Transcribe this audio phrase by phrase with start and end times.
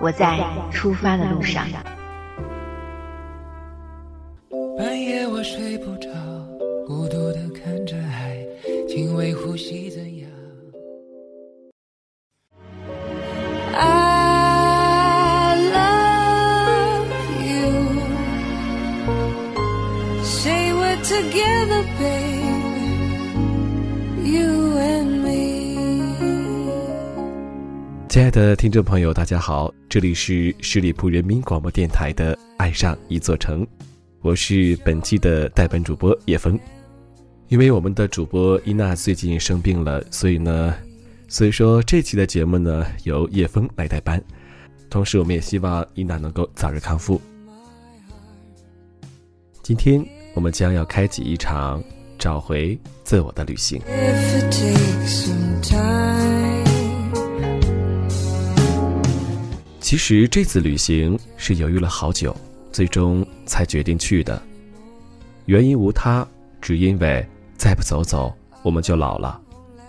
[0.00, 0.38] 我在
[0.70, 1.66] 出发的路上。
[4.76, 6.08] 半夜我睡不着，
[6.86, 8.36] 孤独的看着海，
[8.88, 10.03] 轻微呼吸怎
[28.14, 33.66] 亲爱的听众朋友，大家好，这里是十里铺人民广播电台的《爱上一座城》。
[34.20, 36.56] 我是本期的代班主播叶峰，
[37.48, 40.72] 因为我们的主播伊娜最近生病了，所以呢，
[41.26, 44.22] 所以说这期的节目呢由叶峰来代班，
[44.88, 47.20] 同时我们也希望伊娜能够早日康复。
[49.60, 50.00] 今天
[50.34, 51.82] 我们将要开启一场
[52.16, 53.82] 找回自我的旅行。
[59.84, 62.34] 其实这次旅行是犹豫了好久。
[62.72, 64.42] 最终才决定去的，
[65.44, 66.26] 原因无他，
[66.58, 67.24] 只因为
[67.58, 69.38] 再不走走，我们就老了；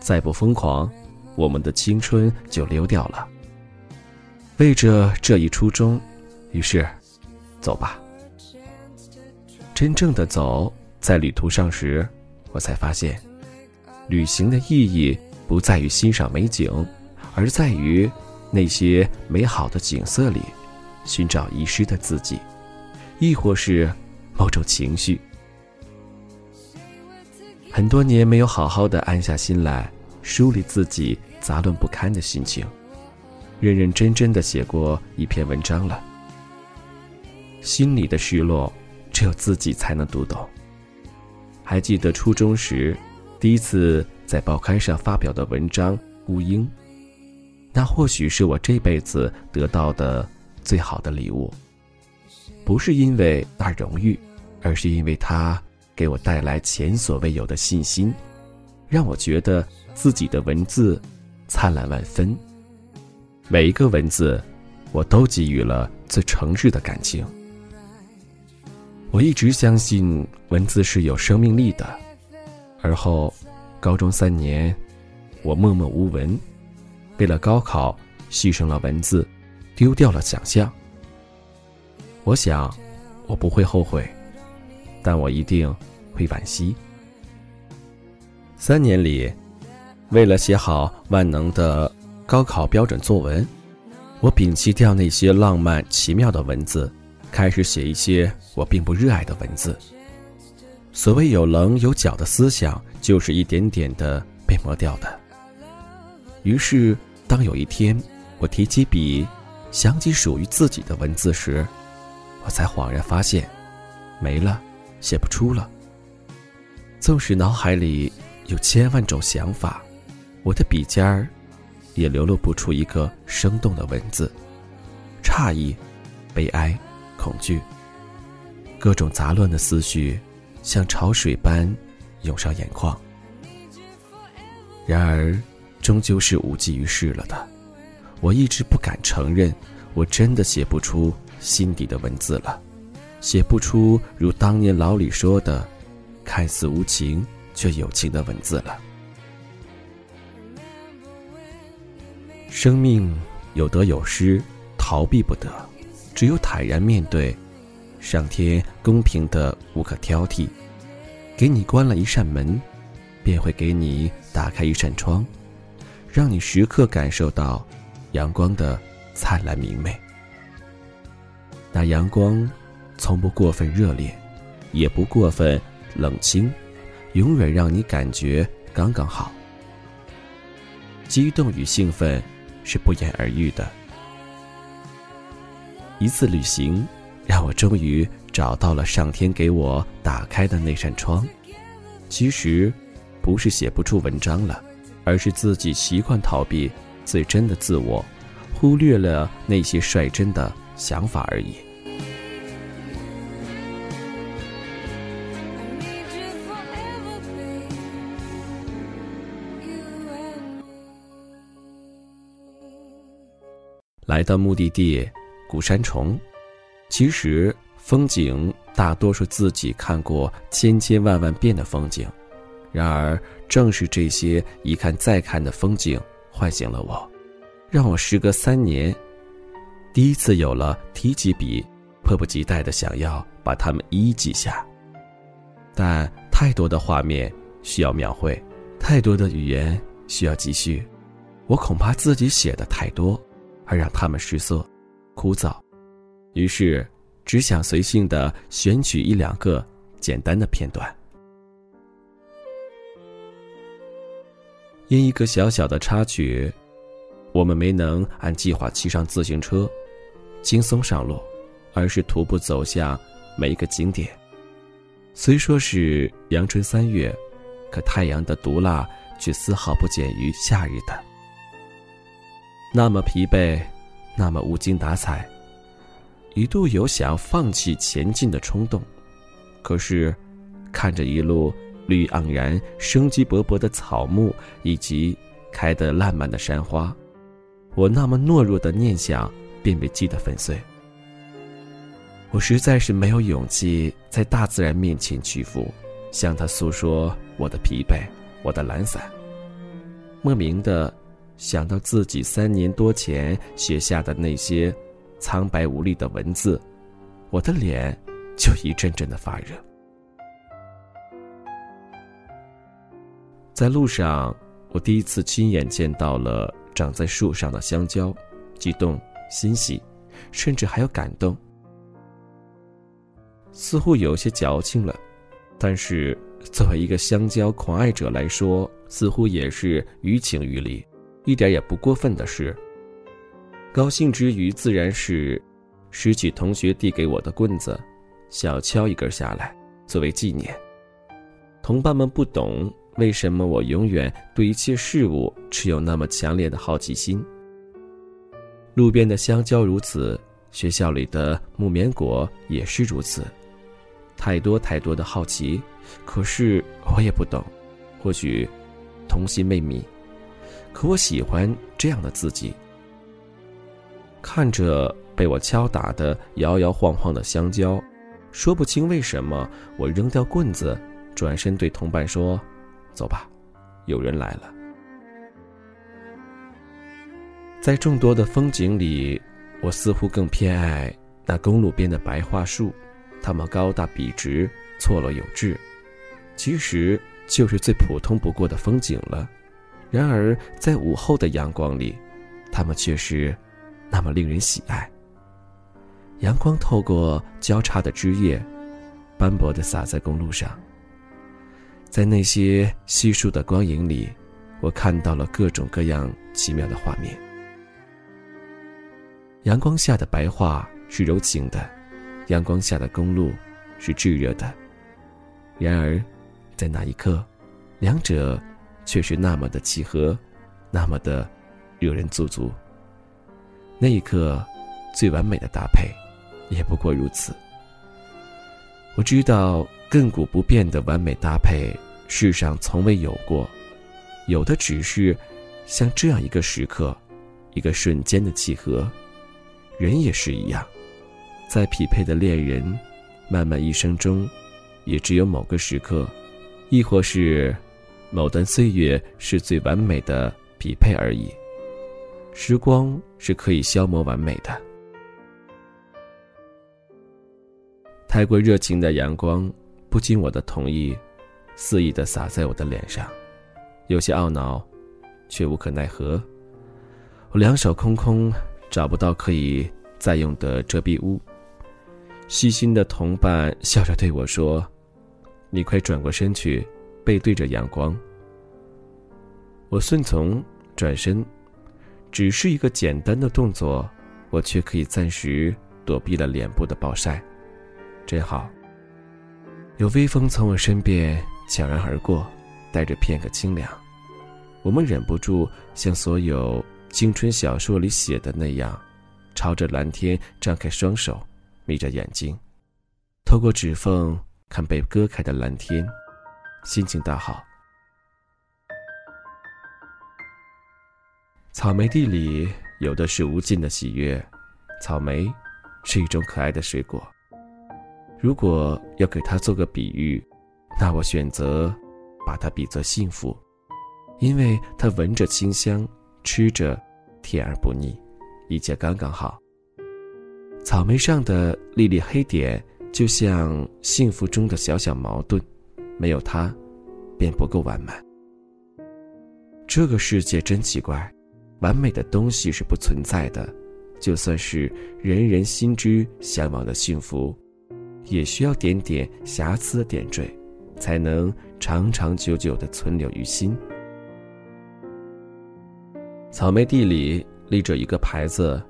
[0.01, 0.91] 再不疯狂，
[1.35, 3.25] 我们的青春就溜掉了。
[4.57, 5.99] 为着这一初衷，
[6.51, 6.85] 于是，
[7.61, 7.97] 走吧。
[9.73, 12.05] 真正的走在旅途上时，
[12.51, 13.17] 我才发现，
[14.09, 16.85] 旅行的意义不在于欣赏美景，
[17.33, 18.07] 而在于
[18.51, 20.41] 那些美好的景色里，
[21.03, 22.39] 寻找遗失的自己。
[23.19, 23.89] 亦或是
[24.38, 25.21] 某种情绪，
[27.71, 29.89] 很多年没有好好的安下心来
[30.22, 32.66] 梳理自己杂乱不堪的心情，
[33.61, 36.03] 认认真真的写过一篇文章了。
[37.62, 38.72] 心里的失落，
[39.13, 40.45] 只有自己才能读懂。
[41.63, 42.95] 还记得初中时
[43.39, 46.63] 第一次在报刊上发表的文章《孤鹰》，
[47.75, 50.25] 那或许是我这辈子得到的
[50.63, 51.53] 最好的礼物。
[52.63, 54.18] 不是因为那荣誉，
[54.62, 55.62] 而是因为它
[55.94, 58.13] 给我带来前所未有的信心，
[58.88, 61.00] 让我觉得自己的文字
[61.50, 62.34] 灿烂万分。
[63.50, 64.42] 每一个文字，
[64.94, 67.25] 我都给予了最诚挚的感情。
[69.12, 71.86] 我一直相信文字是有生命力的。
[72.81, 73.34] 而后，
[73.81, 74.74] 高中三年，
[75.44, 76.40] 我默默无闻，
[77.17, 77.97] 为了高考
[78.29, 79.27] 牺牲了文字，
[79.75, 80.71] 丢掉了想象。
[82.23, 82.73] 我想，
[83.27, 84.07] 我不会后悔，
[85.03, 85.73] 但我一定
[86.13, 86.75] 会惋惜。
[88.57, 89.31] 三年里，
[90.09, 91.91] 为了写好万能的
[92.25, 93.45] 高考标准作文，
[94.21, 96.91] 我摒弃掉那些浪漫奇妙的文字，
[97.31, 99.77] 开始写一些我并不热爱的文字。
[100.91, 105.19] 所谓有棱有角的思想，就是一点点的被磨掉的。
[106.45, 106.95] 于是，
[107.28, 108.00] 当有一天
[108.38, 109.28] 我提起笔，
[109.72, 111.66] 想起属于自己的文字时，
[112.44, 113.50] 我才恍然发现，
[114.22, 114.61] 没了，
[115.01, 115.67] 写不出了。
[117.00, 118.13] 纵使脑海里
[118.45, 119.81] 有千万种想法，
[120.44, 121.28] 我的笔尖儿
[121.95, 124.31] 也流露不出一个生动的文字。
[125.23, 125.75] 诧异、
[126.31, 126.77] 悲哀、
[127.17, 127.59] 恐惧，
[128.77, 130.19] 各种杂乱的思绪，
[130.62, 131.67] 像潮水般
[132.22, 132.95] 涌上眼眶。
[134.85, 135.35] 然而，
[135.85, 137.47] 终究是无济于事了的。
[138.19, 139.53] 我一直不敢承认，
[139.94, 141.13] 我真的写不出。
[141.40, 142.59] 心底的文字了，
[143.22, 145.68] 写不出如当年老李说的，
[146.24, 148.79] 看似无情却有情的文字了。
[152.50, 153.16] 生命
[153.53, 154.41] 有得有失，
[154.75, 155.53] 逃避不得，
[156.16, 157.36] 只有坦然面对。
[158.00, 160.48] 上天公平的无可挑剔，
[161.38, 162.59] 给你关了一扇门，
[163.24, 165.24] 便会给你打开一扇窗，
[166.15, 167.67] 让你时刻感受到
[168.13, 168.79] 阳光的
[169.13, 169.94] 灿烂明媚。
[171.73, 172.50] 那阳光，
[172.97, 174.17] 从不过分热烈，
[174.71, 175.59] 也不过分
[175.94, 176.50] 冷清，
[177.15, 179.29] 永远让你感觉刚刚好。
[181.06, 182.23] 激动与兴奋
[182.63, 183.69] 是不言而喻的。
[186.00, 186.88] 一次旅行，
[187.25, 191.27] 让我终于找到了上天给我打开的那扇窗。
[192.07, 192.71] 其实，
[193.21, 194.63] 不是写不出文章了，
[195.06, 196.69] 而是自己习惯逃避
[197.06, 198.04] 最真的自我，
[198.54, 201.56] 忽略了那些率真的想法而已。
[214.06, 215.07] 来到目的地
[215.50, 216.18] 古山重，
[216.90, 222.07] 其实风景大多数自己看过千千万万遍的风景，
[222.75, 223.18] 然而
[223.48, 225.98] 正是这些一看再看的风景
[226.30, 227.10] 唤醒了我，
[227.69, 228.94] 让我时隔三年，
[229.94, 231.66] 第一次有了提起笔，
[232.04, 234.68] 迫不及待的想要把它们一一记下。
[235.74, 237.33] 但太多的画面
[237.63, 238.38] 需要描绘，
[238.78, 240.86] 太多的语言需要记叙，
[241.48, 243.18] 我恐怕自己写的太多。
[243.68, 244.63] 而让他们失色、
[245.16, 245.51] 枯燥，
[246.36, 246.88] 于是
[247.25, 249.66] 只想随性的选取一两个
[250.00, 250.95] 简单的片段。
[254.87, 256.51] 因一个小小的插曲，
[257.31, 259.69] 我们没能按计划骑上自行车，
[260.43, 261.19] 轻松上路，
[261.73, 262.99] 而是徒步走向
[263.35, 264.07] 每一个景点。
[265.15, 267.13] 虽说是阳春三月，
[267.71, 268.87] 可太阳的毒辣
[269.19, 270.99] 却丝毫不减于夏日的。
[272.71, 273.59] 那么疲惫，
[274.15, 275.27] 那么无精打采，
[276.35, 278.79] 一度有想放弃前进的冲动。
[279.63, 280.13] 可是，
[280.71, 281.51] 看着一路
[281.87, 284.33] 绿盎然、生机勃勃的草木
[284.63, 285.17] 以及
[285.51, 286.95] 开得烂漫的山花，
[287.75, 290.59] 我那么懦弱的念想便被击得粉碎。
[292.31, 295.73] 我实在是没有勇气在大自然面前屈服，
[296.11, 298.01] 向他诉说我的疲惫、
[298.43, 299.01] 我的懒散。
[300.21, 300.93] 莫名的。
[301.37, 304.73] 想到自己三年多前写下的那些
[305.19, 306.57] 苍白无力的文字，
[307.29, 307.93] 我的脸
[308.37, 309.47] 就一阵阵的发热。
[313.56, 314.36] 在路上，
[314.74, 318.13] 我第一次亲眼见到了长在树上的香蕉，
[318.60, 319.00] 激动、
[319.31, 319.81] 欣喜，
[320.30, 321.38] 甚至还有感动，
[323.54, 324.94] 似乎有些矫情了。
[325.57, 326.18] 但是，
[326.52, 330.86] 作为一个香蕉狂爱者来说，似乎也是于情于理。
[331.24, 332.54] 一点也不过分的事。
[333.72, 335.42] 高兴之余，自然是
[335.92, 337.80] 拾起同学递给我的棍子，
[338.30, 339.56] 小敲一根下来，
[339.88, 340.54] 作为纪念。
[341.63, 347.24] 同伴们不懂为什么我永远对一切事物持有那么强烈的好奇心。
[348.74, 350.19] 路边的香蕉如此，
[350.51, 353.24] 学校里的木棉果也是如此，
[354.15, 355.62] 太多太多的好奇，
[356.06, 356.63] 可是
[356.95, 357.44] 我也不懂，
[358.01, 358.47] 或许
[359.07, 359.81] 童心未泯。
[360.71, 362.53] 可我喜欢这样的自己。
[364.21, 367.81] 看着被我敲打的摇摇晃晃的香蕉，
[368.31, 370.77] 说不清为什么，我扔掉棍子，
[371.13, 372.39] 转身对同伴说
[372.95, 373.30] ：“走吧，
[373.86, 374.51] 有人来了。”
[377.62, 379.21] 在众多的风景里，
[379.62, 380.95] 我似乎更偏爱
[381.25, 382.74] 那公路边的白桦树，
[383.21, 384.50] 它们高大笔直，
[384.80, 385.59] 错落有致，
[386.36, 389.27] 其实就是最普通不过的风景了。
[389.89, 391.97] 然而，在午后的阳光里，
[392.51, 393.36] 它们却是
[393.89, 394.88] 那么令人喜爱。
[396.19, 398.44] 阳光透过交叉的枝叶，
[399.18, 400.59] 斑驳的洒在公路上。
[401.89, 404.09] 在那些稀疏的光影里，
[404.61, 407.17] 我看到了各种各样奇妙的画面。
[409.43, 411.69] 阳光下的白桦是柔情的，
[412.27, 413.31] 阳光下的公路
[413.80, 414.54] 是炙热的。
[415.57, 416.04] 然而，
[416.57, 417.25] 在那一刻，
[417.80, 418.42] 两者。
[418.87, 420.15] 却是那么的契合，
[420.69, 421.27] 那么的
[421.80, 422.51] 惹人驻足。
[423.80, 424.45] 那一刻，
[424.95, 425.89] 最完美的搭配，
[426.56, 427.33] 也不过如此。
[428.95, 431.69] 我知道，亘古不变的完美搭配，
[432.07, 433.49] 世上从未有过，
[434.28, 435.16] 有的只是
[435.66, 436.95] 像这样一个时刻，
[437.54, 438.90] 一个瞬间的契合。
[439.78, 440.66] 人也是一样，
[441.49, 442.80] 在匹配的恋人，
[443.30, 444.28] 漫漫一生中，
[444.85, 446.09] 也只有某个时刻，
[446.69, 447.56] 亦或是。
[448.11, 451.28] 某段岁月是最完美的匹配而已。
[452.33, 454.61] 时光是可以消磨完美的。
[458.16, 459.52] 太过热情的阳光，
[459.90, 460.98] 不经我的同意，
[461.57, 463.06] 肆意的洒在我的脸上，
[463.88, 464.66] 有些懊恼，
[465.28, 466.24] 却无可奈何。
[467.31, 468.31] 我两手空空，
[468.69, 469.69] 找不到可以
[470.00, 471.19] 再用的遮蔽物。
[472.30, 474.66] 细心的同伴笑着对我说
[475.52, 476.66] ：“你快转过身去。”
[477.04, 477.94] 背对着阳光，
[479.68, 480.42] 我顺从
[480.74, 481.22] 转身，
[482.14, 483.86] 只是一个简单的动作，
[484.30, 485.54] 我却可以暂时
[485.84, 487.22] 躲避了脸部的暴晒，
[488.06, 488.50] 真好。
[489.78, 492.26] 有微风从我身边悄然而过，
[492.71, 493.69] 带着片刻清凉，
[494.62, 498.80] 我们忍不住像所有青春小说里写的那样，
[499.33, 501.26] 朝着蓝天张开双手，
[501.66, 502.38] 眯着眼睛，
[503.26, 505.85] 透过指缝看被割开的蓝天，
[506.64, 507.44] 心情大好。
[511.52, 514.26] 草莓地里有的是无尽的喜悦，
[514.82, 515.32] 草莓
[515.84, 517.06] 是一种可爱的水果。
[518.25, 520.19] 如果要给它做个比喻，
[520.82, 521.71] 那我选择
[522.25, 523.38] 把它比作幸福，
[524.17, 525.88] 因为它闻着清香，
[526.23, 526.75] 吃着
[527.21, 527.95] 甜而不腻，
[528.49, 529.38] 一切刚刚好。
[530.63, 532.60] 草莓上的粒粒黑点，
[532.91, 535.39] 就像幸福中的小小矛盾，
[535.99, 536.51] 没有它，
[537.19, 538.03] 便不够完满。
[539.67, 541.12] 这个世界真奇怪。
[541.60, 543.53] 完美的东西是不存在的，
[543.99, 544.62] 就算是
[544.99, 547.38] 人人心之向往的幸福，
[548.08, 550.30] 也需要点点瑕疵的点缀，
[550.78, 553.56] 才能长长久久的存留于心。
[556.32, 558.62] 草莓地里立着一个牌子：“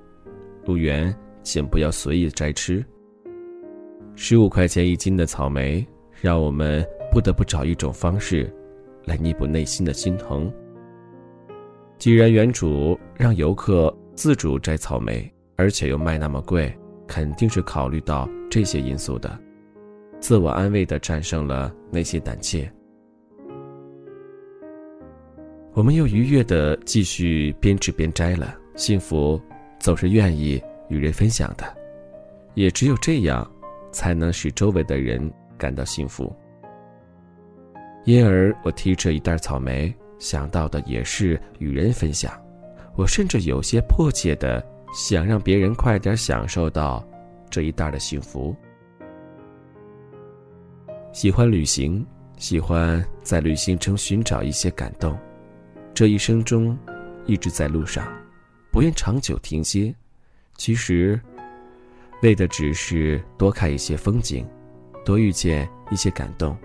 [0.65, 2.85] 入园，请不要随意摘吃。”
[4.15, 5.85] 十五块钱一斤的草莓，
[6.21, 8.49] 让我们不得不找一种方式，
[9.03, 10.51] 来弥补内心的心疼。
[11.97, 16.73] 既然园主让游客自主摘草莓，而且又卖那么贵，
[17.07, 19.39] 肯定是考虑到这些因素的。
[20.19, 22.69] 自我安慰的战胜了那些胆怯。
[25.73, 28.55] 我们又愉悦的继续边吃边摘了。
[28.75, 29.39] 幸福
[29.79, 31.65] 总是愿意与人分享的，
[32.53, 33.49] 也只有这样，
[33.91, 36.33] 才能使周围的人感到幸福。
[38.05, 39.93] 因而，我提着一袋草莓。
[40.17, 42.31] 想到的也是与人分享，
[42.95, 44.65] 我甚至有些迫切的
[44.95, 47.05] 想让别人快点享受到
[47.49, 48.55] 这一袋的幸福。
[51.11, 52.05] 喜欢旅行，
[52.37, 55.17] 喜欢在旅行中寻找一些感动。
[55.93, 56.77] 这一生中，
[57.25, 58.07] 一直在路上，
[58.71, 59.93] 不愿长久停歇。
[60.55, 61.19] 其实，
[62.21, 64.47] 为的只是多看一些风景，
[65.03, 66.57] 多遇见一些感动。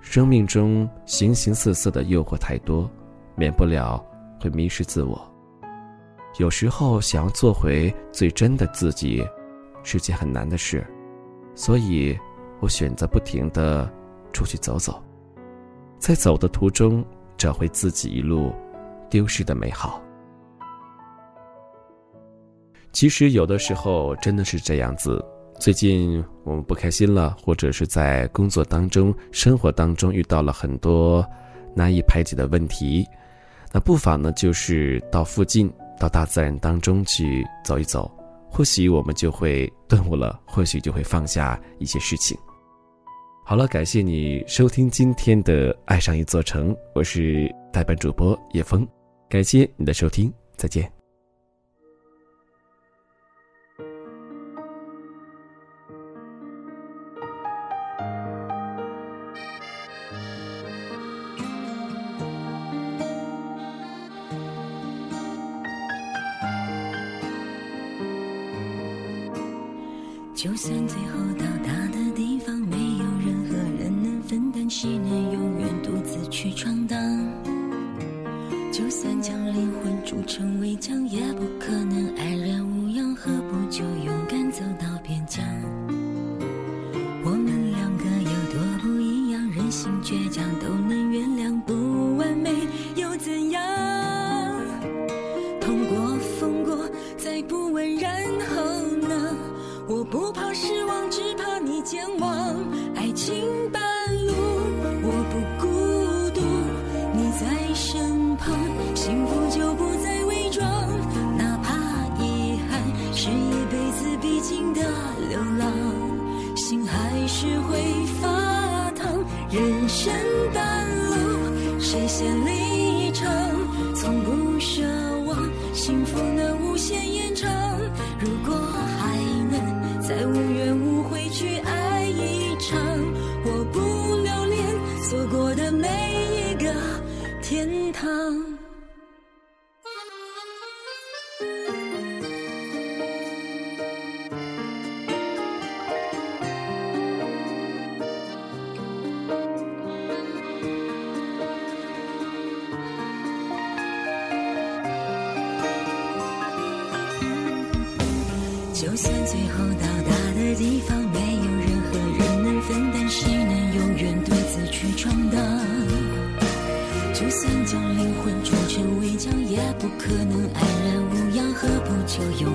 [0.00, 2.90] 生命中形形色色的诱惑太多，
[3.36, 4.02] 免不了
[4.40, 5.29] 会迷失自我。
[6.38, 9.26] 有时候想要做回最真的自己，
[9.82, 10.86] 是件很难的事，
[11.54, 12.18] 所以
[12.60, 13.90] 我选择不停的
[14.32, 15.02] 出去走走，
[15.98, 17.04] 在走的途中
[17.36, 18.52] 找回自己一路
[19.10, 20.00] 丢失的美好。
[22.92, 25.24] 其实有的时候真的是这样子。
[25.58, 31.24] 最近我们不开心了，或者是在工作当中、生活当中遇到了很多
[31.74, 33.06] 难以排解的问题，
[33.70, 35.70] 那不妨呢，就是到附近、
[36.00, 38.10] 到大自然当中去走一走，
[38.50, 42.36] 或许我们就会顿悟了，或许就会放下一些事情。
[43.44, 48.88] 好了，感谢你收听今天的《爱上一座城》，我是代班主播叶峰，
[49.28, 50.99] 感谢你的收听，再见。
[76.40, 76.98] 去闯荡？
[78.72, 83.14] 就算将灵魂铸成围墙，也不可能安然无恙。
[83.14, 84.19] 何不就用
[137.92, 138.69] 堂。
[169.74, 172.49] 不可能安然无恙何不就有？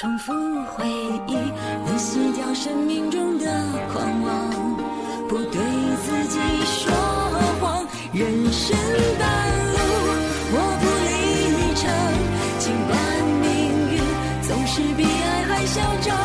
[0.00, 0.32] 重复
[0.64, 0.88] 回
[1.26, 1.34] 忆
[1.84, 3.44] 能洗掉生命中的
[3.92, 4.50] 狂妄
[5.28, 5.60] 不对
[6.02, 6.90] 自己说
[7.60, 8.74] 谎人生
[9.18, 9.28] 半
[9.72, 9.78] 路
[10.52, 11.84] 我不离场
[12.58, 12.96] 尽管
[13.42, 13.50] 命
[13.92, 14.00] 运
[14.40, 16.19] 总是比爱还嚣张